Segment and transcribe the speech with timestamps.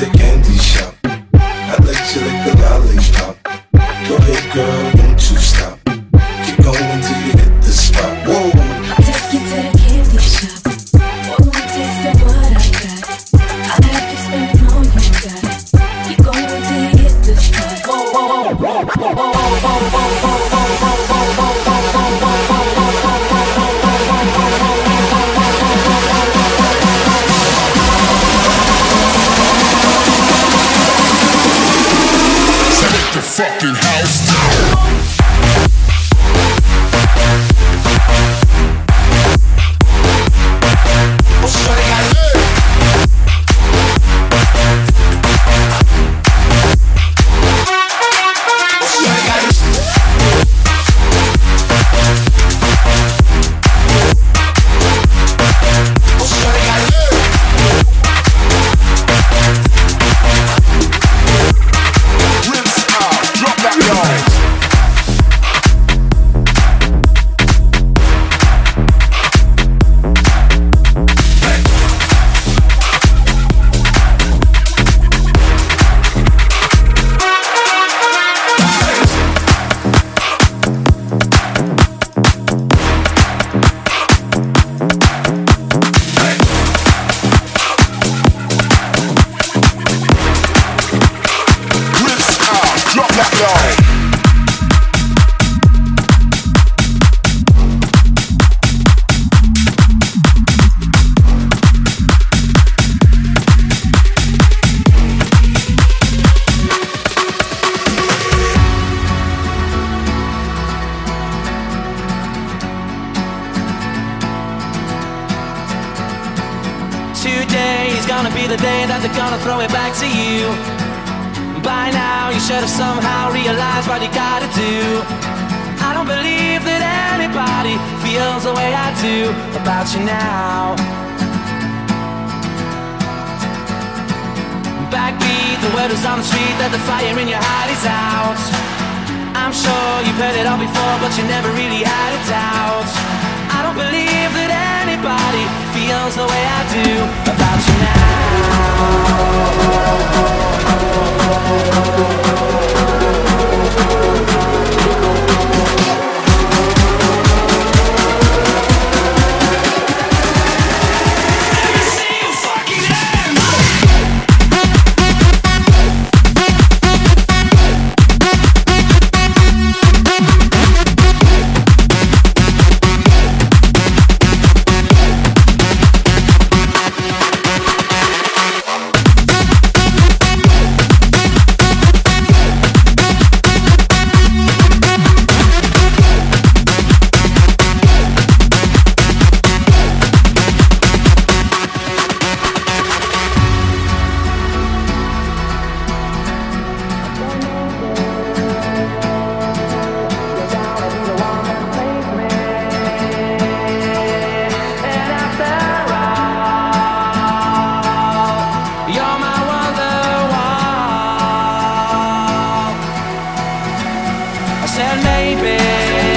[0.00, 0.99] the candy shop.
[215.40, 216.09] baby.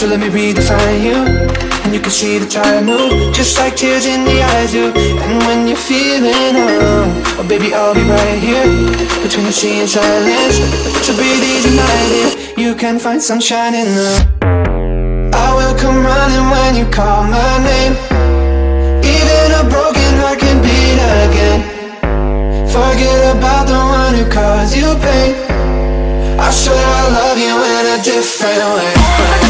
[0.00, 1.20] So let me redefine you.
[1.84, 4.88] And you can see the tide move, just like tears in the eyes do.
[4.96, 8.64] And when you're feeling alone, oh baby, I'll be right here
[9.20, 10.56] between the sea and silence.
[11.04, 12.32] So breathe easy, dear.
[12.56, 17.92] You can find sunshine in the I will come running when you call my name
[19.04, 20.96] Even a broken heart can beat
[21.28, 21.60] again
[22.72, 25.36] Forget about the one who caused you pain
[26.40, 29.49] I swear I love you in a different way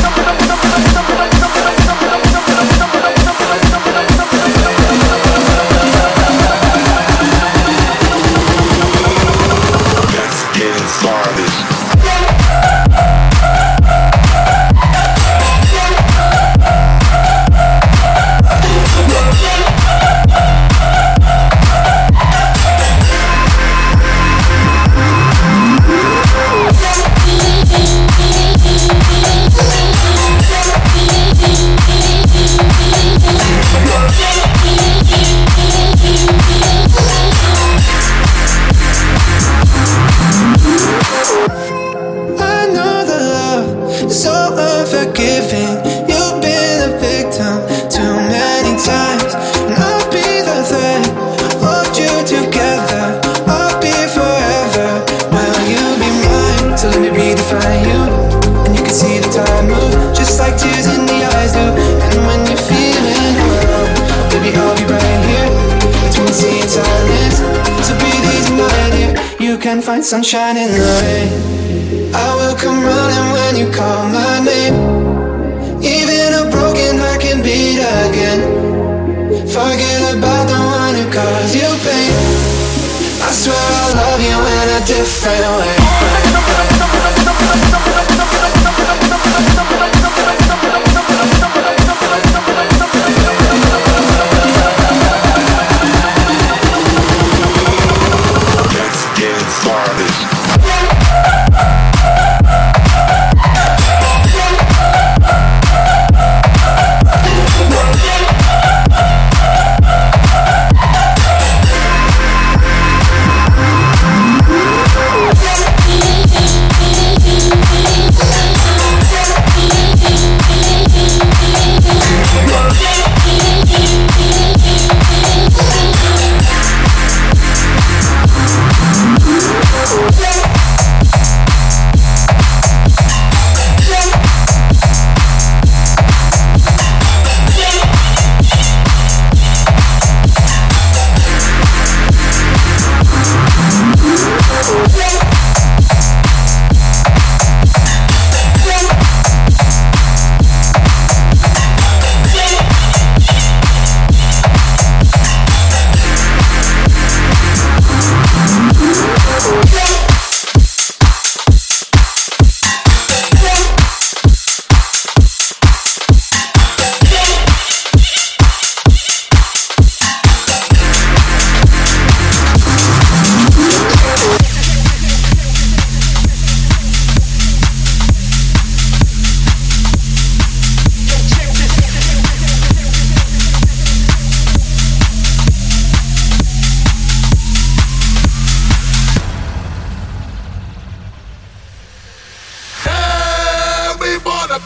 [69.79, 72.13] find sunshine in the rain.
[72.13, 74.40] I will come running when you call my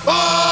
[0.04, 0.45] Apart!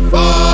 [0.00, 0.47] fora.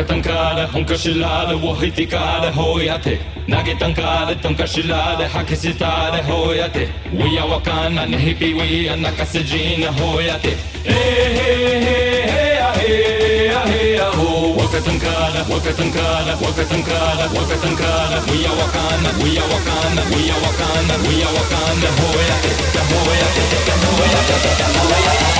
[0.00, 11.92] 若たんから本かしらでを引きからほうやって投げたんからとんかしらで吐き捨てたでほうやって We are わかんなねひび We are 泣かせじなほうやってえへへ
[12.24, 22.48] へやへやへやほう若たんから若たんから若たんから若たんから We are わかんな We are わかんな We are わかんな We are わかんなほうやって
[22.80, 24.32] ほうやってほうやって
[24.72, 25.39] ほうやっ